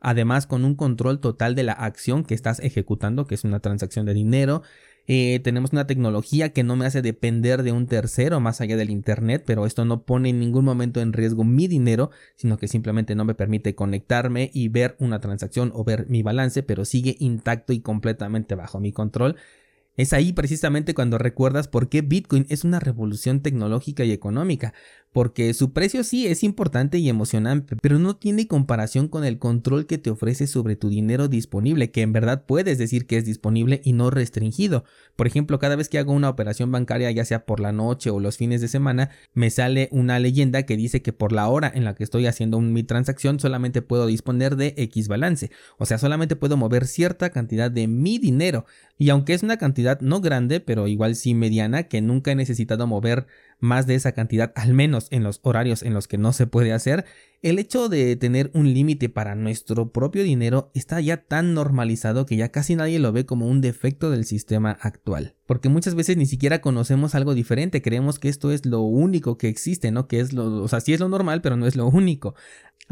además 0.00 0.46
con 0.46 0.64
un 0.64 0.74
control 0.74 1.20
total 1.20 1.54
de 1.54 1.64
la 1.64 1.72
acción 1.72 2.24
que 2.24 2.34
estás 2.34 2.60
ejecutando, 2.60 3.26
que 3.26 3.34
es 3.34 3.44
una 3.44 3.60
transacción 3.60 4.06
de 4.06 4.14
dinero, 4.14 4.62
eh, 5.12 5.40
tenemos 5.40 5.72
una 5.72 5.88
tecnología 5.88 6.52
que 6.52 6.62
no 6.62 6.76
me 6.76 6.86
hace 6.86 7.02
depender 7.02 7.64
de 7.64 7.72
un 7.72 7.88
tercero 7.88 8.38
más 8.38 8.60
allá 8.60 8.76
del 8.76 8.90
Internet, 8.90 9.42
pero 9.44 9.66
esto 9.66 9.84
no 9.84 10.04
pone 10.04 10.28
en 10.28 10.38
ningún 10.38 10.64
momento 10.64 11.00
en 11.00 11.12
riesgo 11.12 11.42
mi 11.42 11.66
dinero, 11.66 12.12
sino 12.36 12.58
que 12.58 12.68
simplemente 12.68 13.16
no 13.16 13.24
me 13.24 13.34
permite 13.34 13.74
conectarme 13.74 14.52
y 14.54 14.68
ver 14.68 14.94
una 15.00 15.18
transacción 15.18 15.72
o 15.74 15.82
ver 15.82 16.06
mi 16.08 16.22
balance, 16.22 16.62
pero 16.62 16.84
sigue 16.84 17.16
intacto 17.18 17.72
y 17.72 17.80
completamente 17.80 18.54
bajo 18.54 18.78
mi 18.78 18.92
control. 18.92 19.34
Es 19.96 20.12
ahí 20.12 20.32
precisamente 20.32 20.94
cuando 20.94 21.18
recuerdas 21.18 21.66
por 21.66 21.88
qué 21.88 22.02
Bitcoin 22.02 22.46
es 22.48 22.62
una 22.62 22.78
revolución 22.78 23.40
tecnológica 23.40 24.04
y 24.04 24.12
económica, 24.12 24.74
porque 25.12 25.52
su 25.54 25.72
precio 25.72 26.04
sí 26.04 26.26
es 26.26 26.44
importante 26.44 26.98
y 26.98 27.08
emocionante, 27.08 27.76
pero 27.82 27.98
no 27.98 28.16
tiene 28.16 28.46
comparación 28.46 29.08
con 29.08 29.24
el 29.24 29.38
control 29.38 29.86
que 29.86 29.98
te 29.98 30.10
ofrece 30.10 30.46
sobre 30.46 30.76
tu 30.76 30.88
dinero 30.88 31.28
disponible, 31.28 31.90
que 31.90 32.02
en 32.02 32.12
verdad 32.12 32.44
puedes 32.46 32.78
decir 32.78 33.06
que 33.06 33.16
es 33.16 33.24
disponible 33.24 33.80
y 33.84 33.92
no 33.92 34.10
restringido. 34.10 34.84
Por 35.16 35.26
ejemplo, 35.26 35.58
cada 35.58 35.76
vez 35.76 35.88
que 35.88 35.98
hago 35.98 36.12
una 36.12 36.28
operación 36.28 36.70
bancaria, 36.70 37.10
ya 37.10 37.24
sea 37.24 37.44
por 37.44 37.60
la 37.60 37.72
noche 37.72 38.10
o 38.10 38.20
los 38.20 38.36
fines 38.36 38.60
de 38.60 38.68
semana, 38.68 39.10
me 39.34 39.50
sale 39.50 39.88
una 39.90 40.18
leyenda 40.18 40.62
que 40.62 40.76
dice 40.76 41.02
que 41.02 41.12
por 41.12 41.32
la 41.32 41.48
hora 41.48 41.70
en 41.74 41.84
la 41.84 41.94
que 41.94 42.04
estoy 42.04 42.26
haciendo 42.26 42.60
mi 42.60 42.82
transacción 42.84 43.40
solamente 43.40 43.82
puedo 43.82 44.06
disponer 44.06 44.56
de 44.56 44.74
X 44.76 45.08
balance, 45.08 45.50
o 45.78 45.86
sea, 45.86 45.98
solamente 45.98 46.36
puedo 46.36 46.56
mover 46.56 46.86
cierta 46.86 47.30
cantidad 47.30 47.70
de 47.70 47.88
mi 47.88 48.18
dinero, 48.18 48.64
y 48.96 49.08
aunque 49.08 49.32
es 49.32 49.42
una 49.42 49.56
cantidad 49.56 49.98
no 50.02 50.20
grande, 50.20 50.60
pero 50.60 50.86
igual 50.86 51.16
sí 51.16 51.34
mediana, 51.34 51.84
que 51.84 52.02
nunca 52.02 52.32
he 52.32 52.34
necesitado 52.34 52.86
mover 52.86 53.26
más 53.60 53.86
de 53.86 53.94
esa 53.94 54.12
cantidad, 54.12 54.52
al 54.56 54.74
menos 54.74 55.06
en 55.10 55.22
los 55.22 55.40
horarios 55.42 55.82
en 55.82 55.94
los 55.94 56.08
que 56.08 56.18
no 56.18 56.32
se 56.32 56.46
puede 56.46 56.72
hacer, 56.72 57.04
el 57.42 57.58
hecho 57.58 57.88
de 57.88 58.16
tener 58.16 58.50
un 58.52 58.74
límite 58.74 59.08
para 59.08 59.34
nuestro 59.34 59.92
propio 59.92 60.22
dinero 60.22 60.70
está 60.74 61.00
ya 61.00 61.24
tan 61.24 61.54
normalizado 61.54 62.26
que 62.26 62.36
ya 62.36 62.50
casi 62.50 62.76
nadie 62.76 62.98
lo 62.98 63.12
ve 63.12 63.24
como 63.24 63.46
un 63.46 63.62
defecto 63.62 64.10
del 64.10 64.26
sistema 64.26 64.76
actual. 64.80 65.36
Porque 65.46 65.70
muchas 65.70 65.94
veces 65.94 66.18
ni 66.18 66.26
siquiera 66.26 66.60
conocemos 66.60 67.14
algo 67.14 67.32
diferente, 67.34 67.80
creemos 67.80 68.18
que 68.18 68.28
esto 68.28 68.52
es 68.52 68.66
lo 68.66 68.80
único 68.82 69.38
que 69.38 69.48
existe, 69.48 69.90
¿no? 69.90 70.06
Que 70.06 70.20
es 70.20 70.34
lo, 70.34 70.62
o 70.62 70.68
sea, 70.68 70.80
sí 70.80 70.92
es 70.92 71.00
lo 71.00 71.08
normal, 71.08 71.40
pero 71.40 71.56
no 71.56 71.66
es 71.66 71.76
lo 71.76 71.86
único. 71.86 72.34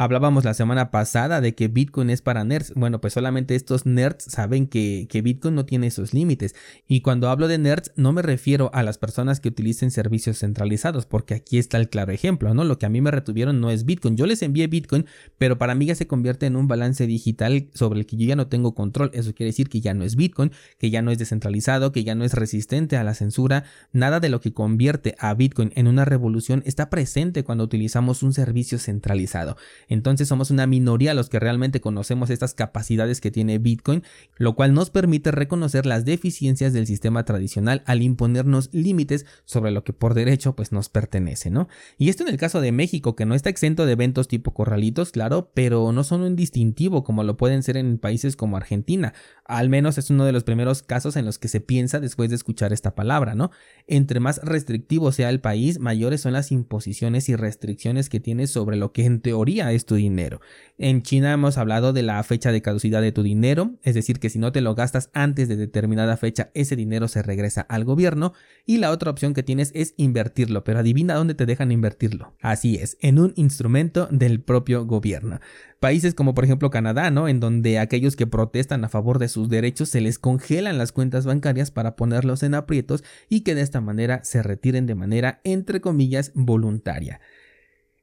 Hablábamos 0.01 0.45
la 0.45 0.55
semana 0.55 0.93
pasada 0.93 1.41
de 1.41 1.57
que 1.57 1.67
Bitcoin 1.67 2.09
es 2.11 2.23
para 2.23 2.45
nerds. 2.45 2.73
Bueno, 2.77 3.01
pues 3.01 3.15
solamente 3.15 3.57
estos 3.57 3.85
nerds 3.85 4.27
saben 4.27 4.69
que, 4.69 5.09
que, 5.11 5.23
Bitcoin 5.23 5.57
no 5.57 5.67
tiene 5.67 5.89
esos 5.89 6.15
límites. 6.15 6.55
Y 6.87 7.01
cuando 7.01 7.29
hablo 7.29 7.49
de 7.49 7.59
nerds 7.59 7.91
no 7.97 8.13
me 8.13 8.23
refiero 8.23 8.71
a 8.75 8.85
las 8.85 8.97
personas 8.97 9.41
que 9.41 9.49
utilicen 9.49 9.91
servicios 9.91 10.39
centralizados, 10.39 11.05
porque 11.07 11.35
aquí 11.35 11.59
está 11.59 11.79
el 11.79 11.89
claro 11.89 12.13
ejemplo, 12.13 12.55
¿no? 12.55 12.63
Lo 12.63 12.79
que 12.79 12.87
a 12.87 12.91
mí 12.91 13.01
me 13.01 13.11
retuvieron 13.11 13.61
no 13.61 13.73
es 13.73 13.85
Bitcoin. 13.85 14.17
Yo 14.17 14.27
les 14.27 14.41
envié 14.43 14.69
Bitcoin, 14.69 15.05
pero 15.37 15.59
para 15.59 15.75
mí 15.75 15.87
ya 15.87 15.97
se 15.97 16.07
convierte 16.07 16.47
en 16.47 16.55
un 16.55 16.69
balance 16.69 17.05
digital 17.09 17.69
sobre 17.75 17.99
el 17.99 18.07
que 18.07 18.17
yo 18.17 18.29
ya 18.29 18.37
no 18.37 18.47
tengo 18.47 18.77
control. 18.77 19.11
Eso 19.15 19.35
quiere 19.35 19.49
decir 19.49 19.69
que 19.69 19.81
ya 19.81 19.95
no 19.95 20.05
es 20.05 20.15
Bitcoin, 20.15 20.53
que 20.79 20.91
ya 20.91 21.03
no 21.03 21.11
es 21.11 21.19
descentralizado, 21.19 21.91
que 21.91 22.05
ya 22.05 22.15
no 22.15 22.25
es 22.25 22.35
resistente 22.35 22.97
a 22.97 23.03
la 23.03 23.15
censura. 23.15 23.65
Nada 23.91 24.21
de 24.21 24.29
lo 24.29 24.41
que 24.41 24.53
convierte 24.53 25.17
a 25.19 25.35
Bitcoin 25.35 25.73
en 25.75 25.89
una 25.89 26.05
revolución 26.05 26.63
está 26.67 26.89
presente 26.89 27.43
cuando 27.43 27.65
utilizamos 27.65 28.23
un 28.23 28.33
servicio 28.33 28.79
centralizado. 28.79 29.57
Entonces 29.89 30.29
somos 30.29 30.51
una 30.51 30.67
minoría 30.67 31.15
los 31.15 31.29
que 31.29 31.39
realmente 31.39 31.81
conocemos 31.81 32.31
estas 32.31 32.55
capacidades 32.55 33.21
que 33.21 33.31
tiene 33.31 33.59
Bitcoin, 33.59 34.03
lo 34.37 34.55
cual 34.55 34.75
nos 34.75 34.91
permite 34.91 35.31
reconocer 35.31 35.87
las 35.87 36.05
deficiencias 36.05 36.73
del 36.73 36.87
sistema 36.87 37.25
tradicional 37.25 37.83
al 37.87 38.03
imponernos 38.03 38.69
límites 38.73 39.27
sobre 39.45 39.71
lo 39.71 39.85
que 39.85 39.93
por 39.93 40.15
derecho 40.15 40.55
pues 40.55 40.73
nos 40.73 40.89
pertenece, 40.89 41.51
¿no? 41.51 41.69
Y 41.97 42.09
esto 42.09 42.23
en 42.23 42.31
el 42.31 42.37
caso 42.37 42.61
de 42.61 42.73
México, 42.73 43.17
que 43.17 43.27
no 43.27 43.35
está 43.35 43.51
exento 43.51 43.87
de 43.87 43.93
eventos 43.93 44.29
tipo 44.29 44.53
corralitos, 44.53 45.13
claro, 45.13 45.51
pero 45.55 45.93
no 45.93 46.05
son 46.05 46.23
un 46.23 46.37
distintivo 46.37 47.05
como 47.05 47.25
lo 47.25 47.37
pueden 47.37 47.63
ser 47.63 47.77
en 47.77 47.99
países 47.99 48.37
como 48.37 48.57
Argentina. 48.57 49.15
Al 49.49 49.71
menos 49.71 49.97
es 49.97 50.11
uno 50.11 50.27
de 50.27 50.33
los 50.33 50.45
primeros 50.45 50.83
casos 50.83 51.17
en 51.17 51.25
los 51.25 51.39
que 51.39 51.49
se 51.49 51.61
piensa 51.61 52.01
después 52.01 52.29
de 52.29 52.37
escuchar 52.37 52.75
esta 52.75 52.95
palabra, 52.95 53.35
¿no? 53.35 53.51
Entre 53.87 54.21
más 54.21 54.43
restrictivo 54.45 55.11
sea 55.11 55.31
el 55.31 55.41
país, 55.41 55.79
mayores 55.81 56.21
son 56.21 56.35
las 56.35 56.53
imposiciones 56.53 57.31
y 57.31 57.35
restricciones 57.35 58.11
que 58.11 58.21
tiene 58.21 58.47
sobre 58.47 58.77
lo 58.77 58.93
que 58.93 59.07
en 59.07 59.21
teoría 59.21 59.73
es 59.73 59.87
tu 59.87 59.95
dinero. 59.95 60.43
En 60.77 61.03
China 61.03 61.33
hemos 61.33 61.57
hablado 61.57 61.95
de 61.95 62.03
la 62.03 62.23
fecha 62.23 62.53
de 62.53 62.61
caducidad 62.61 63.01
de 63.01 63.11
tu 63.11 63.23
dinero, 63.23 63.73
es 63.83 63.95
decir, 63.95 64.21
que 64.21 64.29
si 64.29 64.39
no 64.39 64.53
te 64.53 64.61
lo 64.61 64.75
gastas 64.75 65.09
antes 65.15 65.49
de 65.49 65.57
determinada 65.57 66.19
fecha, 66.19 66.51
ese 66.53 66.77
dinero 66.77 67.09
se 67.09 67.23
regresa 67.23 67.63
al 67.63 67.85
gobierno. 67.85 68.35
Y 68.67 68.77
la 68.77 68.91
otra 68.91 69.11
opción 69.11 69.33
que 69.33 69.43
tienes 69.43 69.73
es 69.75 69.95
invertirlo, 69.97 70.63
pero 70.63 70.81
adivina 70.81 71.15
dónde 71.15 71.35
te 71.35 71.47
dejan 71.47 71.73
invertirlo. 71.73 72.35
Así 72.43 72.77
es, 72.77 72.99
en 73.01 73.19
un 73.19 73.33
instrumento 73.37 74.09
del 74.11 74.43
propio 74.43 74.85
gobierno. 74.85 75.41
Países 75.81 76.13
como 76.13 76.35
por 76.35 76.45
ejemplo 76.45 76.71
Canadá, 76.71 77.11
¿no? 77.11 77.29
En 77.29 77.41
donde 77.41 77.79
aquellos 77.79 78.17
que 78.17 78.27
protestan 78.27 78.85
a 78.85 78.89
favor 78.89 79.19
de 79.19 79.29
sus 79.39 79.49
derechos 79.49 79.89
se 79.89 80.01
les 80.01 80.19
congelan 80.19 80.79
las 80.79 80.91
cuentas 80.91 81.25
bancarias 81.25 81.71
para 81.71 81.95
ponerlos 81.95 82.43
en 82.43 82.55
aprietos 82.55 83.05
y 83.29 83.43
que 83.43 83.55
de 83.55 83.61
esta 83.61 83.81
manera 83.81 84.25
se 84.25 84.43
retiren 84.43 84.87
de 84.87 84.97
manera 84.97 85.41
entre 85.45 85.81
comillas 85.81 86.33
voluntaria. 86.35 87.21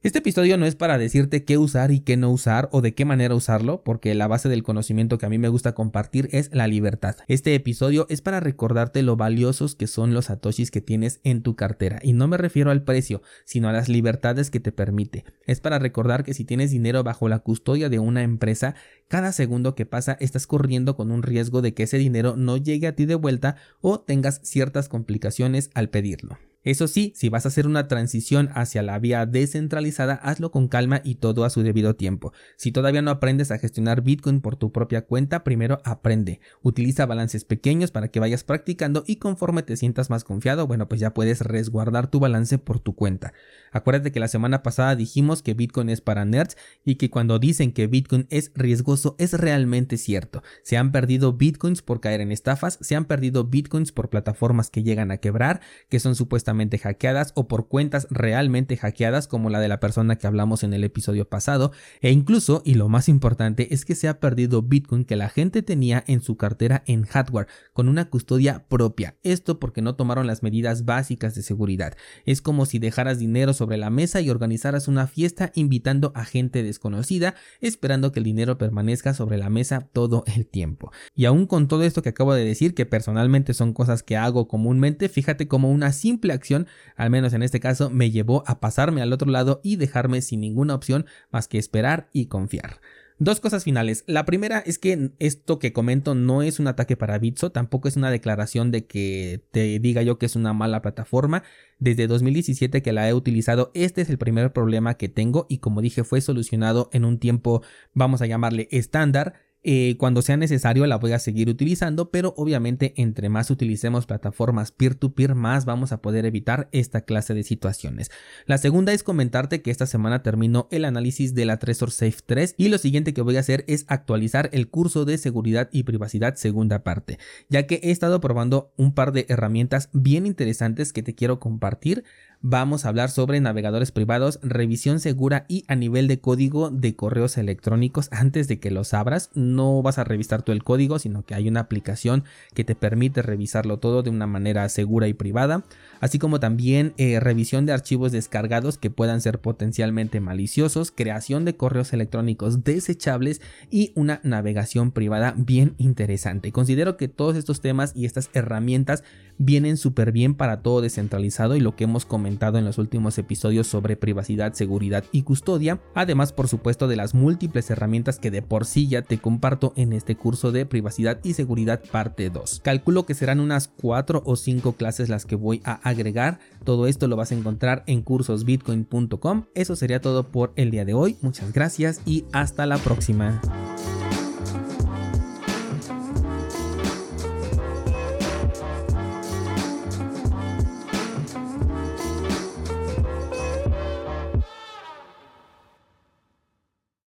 Este 0.06 0.20
episodio 0.20 0.56
no 0.56 0.66
es 0.66 0.76
para 0.76 0.98
decirte 0.98 1.44
qué 1.44 1.58
usar 1.58 1.90
y 1.90 1.98
qué 1.98 2.16
no 2.16 2.30
usar 2.30 2.68
o 2.70 2.80
de 2.80 2.94
qué 2.94 3.04
manera 3.04 3.34
usarlo, 3.34 3.82
porque 3.82 4.14
la 4.14 4.28
base 4.28 4.48
del 4.48 4.62
conocimiento 4.62 5.18
que 5.18 5.26
a 5.26 5.28
mí 5.28 5.36
me 5.36 5.48
gusta 5.48 5.74
compartir 5.74 6.28
es 6.30 6.48
la 6.52 6.68
libertad. 6.68 7.16
Este 7.26 7.56
episodio 7.56 8.06
es 8.08 8.20
para 8.20 8.38
recordarte 8.38 9.02
lo 9.02 9.16
valiosos 9.16 9.74
que 9.74 9.88
son 9.88 10.14
los 10.14 10.26
satoshis 10.26 10.70
que 10.70 10.80
tienes 10.80 11.18
en 11.24 11.42
tu 11.42 11.56
cartera, 11.56 11.98
y 12.04 12.12
no 12.12 12.28
me 12.28 12.36
refiero 12.36 12.70
al 12.70 12.84
precio, 12.84 13.20
sino 13.44 13.68
a 13.68 13.72
las 13.72 13.88
libertades 13.88 14.52
que 14.52 14.60
te 14.60 14.70
permite. 14.70 15.24
Es 15.44 15.58
para 15.58 15.80
recordar 15.80 16.22
que 16.22 16.34
si 16.34 16.44
tienes 16.44 16.70
dinero 16.70 17.02
bajo 17.02 17.28
la 17.28 17.40
custodia 17.40 17.88
de 17.88 17.98
una 17.98 18.22
empresa, 18.22 18.76
cada 19.08 19.32
segundo 19.32 19.74
que 19.74 19.86
pasa 19.86 20.16
estás 20.20 20.46
corriendo 20.46 20.94
con 20.94 21.10
un 21.10 21.24
riesgo 21.24 21.62
de 21.62 21.74
que 21.74 21.82
ese 21.82 21.98
dinero 21.98 22.36
no 22.36 22.58
llegue 22.58 22.86
a 22.86 22.94
ti 22.94 23.06
de 23.06 23.16
vuelta 23.16 23.56
o 23.80 23.98
tengas 23.98 24.40
ciertas 24.44 24.88
complicaciones 24.88 25.72
al 25.74 25.88
pedirlo. 25.88 26.38
Eso 26.66 26.88
sí, 26.88 27.12
si 27.14 27.28
vas 27.28 27.44
a 27.44 27.48
hacer 27.48 27.68
una 27.68 27.86
transición 27.86 28.50
hacia 28.52 28.82
la 28.82 28.98
vía 28.98 29.24
descentralizada, 29.24 30.14
hazlo 30.14 30.50
con 30.50 30.66
calma 30.66 31.00
y 31.04 31.14
todo 31.14 31.44
a 31.44 31.50
su 31.50 31.62
debido 31.62 31.94
tiempo. 31.94 32.32
Si 32.56 32.72
todavía 32.72 33.02
no 33.02 33.12
aprendes 33.12 33.52
a 33.52 33.58
gestionar 33.58 34.02
Bitcoin 34.02 34.40
por 34.40 34.56
tu 34.56 34.72
propia 34.72 35.02
cuenta, 35.02 35.44
primero 35.44 35.80
aprende. 35.84 36.40
Utiliza 36.62 37.06
balances 37.06 37.44
pequeños 37.44 37.92
para 37.92 38.08
que 38.08 38.18
vayas 38.18 38.42
practicando 38.42 39.04
y 39.06 39.16
conforme 39.16 39.62
te 39.62 39.76
sientas 39.76 40.10
más 40.10 40.24
confiado, 40.24 40.66
bueno, 40.66 40.88
pues 40.88 41.00
ya 41.00 41.14
puedes 41.14 41.40
resguardar 41.40 42.10
tu 42.10 42.18
balance 42.18 42.58
por 42.58 42.80
tu 42.80 42.96
cuenta. 42.96 43.32
Acuérdate 43.70 44.10
que 44.10 44.18
la 44.18 44.26
semana 44.26 44.64
pasada 44.64 44.96
dijimos 44.96 45.42
que 45.42 45.54
Bitcoin 45.54 45.88
es 45.88 46.00
para 46.00 46.24
nerds 46.24 46.56
y 46.84 46.96
que 46.96 47.10
cuando 47.10 47.38
dicen 47.38 47.70
que 47.70 47.86
Bitcoin 47.86 48.26
es 48.28 48.50
riesgoso 48.56 49.14
es 49.20 49.34
realmente 49.34 49.98
cierto. 49.98 50.42
Se 50.64 50.76
han 50.76 50.90
perdido 50.90 51.34
Bitcoins 51.34 51.82
por 51.82 52.00
caer 52.00 52.22
en 52.22 52.32
estafas, 52.32 52.76
se 52.80 52.96
han 52.96 53.04
perdido 53.04 53.44
Bitcoins 53.44 53.92
por 53.92 54.10
plataformas 54.10 54.68
que 54.68 54.82
llegan 54.82 55.12
a 55.12 55.18
quebrar, 55.18 55.60
que 55.88 56.00
son 56.00 56.16
supuestamente 56.16 56.55
hackeadas 56.78 57.32
o 57.34 57.48
por 57.48 57.68
cuentas 57.68 58.06
realmente 58.10 58.76
hackeadas 58.76 59.28
como 59.28 59.50
la 59.50 59.60
de 59.60 59.68
la 59.68 59.80
persona 59.80 60.16
que 60.16 60.26
hablamos 60.26 60.62
en 60.62 60.72
el 60.72 60.84
episodio 60.84 61.28
pasado 61.28 61.72
e 62.00 62.10
incluso, 62.10 62.62
y 62.64 62.74
lo 62.74 62.88
más 62.88 63.08
importante, 63.08 63.72
es 63.74 63.84
que 63.84 63.94
se 63.94 64.08
ha 64.08 64.20
perdido 64.20 64.62
Bitcoin 64.62 65.04
que 65.04 65.16
la 65.16 65.28
gente 65.28 65.62
tenía 65.62 66.02
en 66.06 66.20
su 66.20 66.36
cartera 66.36 66.82
en 66.86 67.04
hardware 67.04 67.46
con 67.72 67.88
una 67.88 68.10
custodia 68.10 68.66
propia. 68.68 69.16
Esto 69.22 69.58
porque 69.58 69.82
no 69.82 69.94
tomaron 69.94 70.26
las 70.26 70.42
medidas 70.42 70.84
básicas 70.84 71.34
de 71.34 71.42
seguridad. 71.42 71.96
Es 72.24 72.42
como 72.42 72.66
si 72.66 72.78
dejaras 72.78 73.18
dinero 73.18 73.52
sobre 73.52 73.76
la 73.76 73.90
mesa 73.90 74.20
y 74.20 74.30
organizaras 74.30 74.88
una 74.88 75.06
fiesta 75.06 75.52
invitando 75.54 76.12
a 76.14 76.24
gente 76.24 76.62
desconocida 76.62 77.34
esperando 77.60 78.12
que 78.12 78.20
el 78.20 78.24
dinero 78.24 78.58
permanezca 78.58 79.14
sobre 79.14 79.38
la 79.38 79.50
mesa 79.50 79.88
todo 79.92 80.24
el 80.34 80.46
tiempo. 80.46 80.92
Y 81.14 81.24
aún 81.24 81.46
con 81.46 81.68
todo 81.68 81.82
esto 81.82 82.02
que 82.02 82.10
acabo 82.10 82.34
de 82.34 82.44
decir, 82.44 82.74
que 82.74 82.86
personalmente 82.86 83.54
son 83.54 83.72
cosas 83.72 84.02
que 84.02 84.16
hago 84.16 84.48
comúnmente, 84.48 85.08
fíjate 85.08 85.48
como 85.48 85.70
una 85.70 85.92
simple 85.92 86.32
acción 86.36 86.66
al 86.96 87.10
menos 87.10 87.32
en 87.32 87.42
este 87.42 87.60
caso, 87.60 87.90
me 87.90 88.10
llevó 88.10 88.42
a 88.46 88.60
pasarme 88.60 89.02
al 89.02 89.12
otro 89.12 89.30
lado 89.30 89.60
y 89.62 89.76
dejarme 89.76 90.22
sin 90.22 90.40
ninguna 90.40 90.74
opción 90.74 91.06
más 91.30 91.48
que 91.48 91.58
esperar 91.58 92.08
y 92.12 92.26
confiar. 92.26 92.80
Dos 93.18 93.40
cosas 93.40 93.64
finales. 93.64 94.04
La 94.06 94.26
primera 94.26 94.58
es 94.58 94.78
que 94.78 95.12
esto 95.20 95.58
que 95.58 95.72
comento 95.72 96.14
no 96.14 96.42
es 96.42 96.60
un 96.60 96.66
ataque 96.66 96.98
para 96.98 97.18
Bitso, 97.18 97.50
tampoco 97.50 97.88
es 97.88 97.96
una 97.96 98.10
declaración 98.10 98.70
de 98.70 98.84
que 98.84 99.42
te 99.52 99.78
diga 99.78 100.02
yo 100.02 100.18
que 100.18 100.26
es 100.26 100.36
una 100.36 100.52
mala 100.52 100.82
plataforma. 100.82 101.42
Desde 101.78 102.08
2017 102.08 102.82
que 102.82 102.92
la 102.92 103.08
he 103.08 103.14
utilizado, 103.14 103.70
este 103.72 104.02
es 104.02 104.10
el 104.10 104.18
primer 104.18 104.52
problema 104.52 104.98
que 104.98 105.08
tengo 105.08 105.46
y 105.48 105.58
como 105.58 105.80
dije 105.80 106.04
fue 106.04 106.20
solucionado 106.20 106.90
en 106.92 107.06
un 107.06 107.18
tiempo, 107.18 107.62
vamos 107.94 108.20
a 108.20 108.26
llamarle 108.26 108.68
estándar. 108.70 109.45
Eh, 109.68 109.96
cuando 109.98 110.22
sea 110.22 110.36
necesario 110.36 110.86
la 110.86 110.96
voy 110.96 111.10
a 111.10 111.18
seguir 111.18 111.48
utilizando, 111.48 112.12
pero 112.12 112.34
obviamente 112.36 112.94
entre 112.96 113.28
más 113.28 113.50
utilicemos 113.50 114.06
plataformas 114.06 114.70
peer-to-peer, 114.70 115.34
más 115.34 115.64
vamos 115.64 115.90
a 115.90 116.00
poder 116.00 116.24
evitar 116.24 116.68
esta 116.70 117.00
clase 117.00 117.34
de 117.34 117.42
situaciones. 117.42 118.12
La 118.46 118.58
segunda 118.58 118.92
es 118.92 119.02
comentarte 119.02 119.62
que 119.62 119.72
esta 119.72 119.86
semana 119.86 120.22
terminó 120.22 120.68
el 120.70 120.84
análisis 120.84 121.34
de 121.34 121.46
la 121.46 121.58
Trezor 121.58 121.90
Safe 121.90 122.18
3 122.24 122.54
y 122.56 122.68
lo 122.68 122.78
siguiente 122.78 123.12
que 123.12 123.22
voy 123.22 123.38
a 123.38 123.40
hacer 123.40 123.64
es 123.66 123.86
actualizar 123.88 124.50
el 124.52 124.68
curso 124.68 125.04
de 125.04 125.18
seguridad 125.18 125.68
y 125.72 125.82
privacidad 125.82 126.36
segunda 126.36 126.84
parte, 126.84 127.18
ya 127.48 127.66
que 127.66 127.80
he 127.82 127.90
estado 127.90 128.20
probando 128.20 128.72
un 128.76 128.94
par 128.94 129.10
de 129.10 129.26
herramientas 129.28 129.88
bien 129.92 130.26
interesantes 130.26 130.92
que 130.92 131.02
te 131.02 131.16
quiero 131.16 131.40
compartir 131.40 132.04
vamos 132.42 132.84
a 132.84 132.88
hablar 132.88 133.10
sobre 133.10 133.40
navegadores 133.40 133.92
privados, 133.92 134.38
revisión 134.42 135.00
segura 135.00 135.44
y 135.48 135.64
a 135.68 135.74
nivel 135.74 136.08
de 136.08 136.20
código 136.20 136.70
de 136.70 136.94
correos 136.94 137.38
electrónicos 137.38 138.08
antes 138.12 138.48
de 138.48 138.58
que 138.58 138.70
los 138.70 138.94
abras. 138.94 139.30
No 139.34 139.82
vas 139.82 139.98
a 139.98 140.04
revisar 140.04 140.42
todo 140.42 140.54
el 140.54 140.64
código, 140.64 140.98
sino 140.98 141.24
que 141.24 141.34
hay 141.34 141.48
una 141.48 141.60
aplicación 141.60 142.24
que 142.54 142.64
te 142.64 142.74
permite 142.74 143.22
revisarlo 143.22 143.78
todo 143.78 144.02
de 144.02 144.10
una 144.10 144.26
manera 144.26 144.68
segura 144.68 145.08
y 145.08 145.14
privada, 145.14 145.64
así 146.00 146.18
como 146.18 146.40
también 146.40 146.94
eh, 146.96 147.20
revisión 147.20 147.66
de 147.66 147.72
archivos 147.72 148.12
descargados 148.12 148.78
que 148.78 148.90
puedan 148.90 149.20
ser 149.20 149.40
potencialmente 149.40 150.20
maliciosos, 150.20 150.90
creación 150.90 151.44
de 151.44 151.56
correos 151.56 151.92
electrónicos 151.92 152.64
desechables 152.64 153.40
y 153.70 153.92
una 153.94 154.20
navegación 154.22 154.92
privada 154.92 155.34
bien 155.36 155.74
interesante. 155.78 156.52
Considero 156.52 156.96
que 156.96 157.08
todos 157.08 157.36
estos 157.36 157.60
temas 157.60 157.92
y 157.94 158.06
estas 158.06 158.30
herramientas 158.34 159.04
vienen 159.38 159.76
súper 159.76 160.12
bien 160.12 160.34
para 160.34 160.62
todo 160.62 160.80
descentralizado 160.80 161.56
y 161.56 161.60
lo 161.60 161.76
que 161.76 161.84
hemos 161.84 162.06
en 162.26 162.64
los 162.64 162.78
últimos 162.78 163.18
episodios 163.18 163.66
sobre 163.66 163.96
privacidad, 163.96 164.52
seguridad 164.52 165.04
y 165.12 165.22
custodia, 165.22 165.80
además 165.94 166.32
por 166.32 166.48
supuesto 166.48 166.88
de 166.88 166.96
las 166.96 167.14
múltiples 167.14 167.70
herramientas 167.70 168.18
que 168.18 168.30
de 168.30 168.42
por 168.42 168.66
sí 168.66 168.88
ya 168.88 169.02
te 169.02 169.18
comparto 169.18 169.72
en 169.76 169.92
este 169.92 170.16
curso 170.16 170.52
de 170.52 170.66
privacidad 170.66 171.18
y 171.22 171.34
seguridad 171.34 171.80
parte 171.90 172.30
2. 172.30 172.60
Calculo 172.62 173.06
que 173.06 173.14
serán 173.14 173.40
unas 173.40 173.68
4 173.68 174.22
o 174.24 174.36
5 174.36 174.72
clases 174.72 175.08
las 175.08 175.24
que 175.24 175.36
voy 175.36 175.62
a 175.64 175.74
agregar, 175.88 176.38
todo 176.64 176.86
esto 176.86 177.08
lo 177.08 177.16
vas 177.16 177.32
a 177.32 177.36
encontrar 177.36 177.84
en 177.86 178.02
cursosbitcoin.com. 178.02 179.44
Eso 179.54 179.76
sería 179.76 180.00
todo 180.00 180.28
por 180.28 180.52
el 180.56 180.70
día 180.70 180.84
de 180.84 180.94
hoy, 180.94 181.16
muchas 181.22 181.52
gracias 181.52 182.00
y 182.04 182.24
hasta 182.32 182.66
la 182.66 182.78
próxima. 182.78 183.40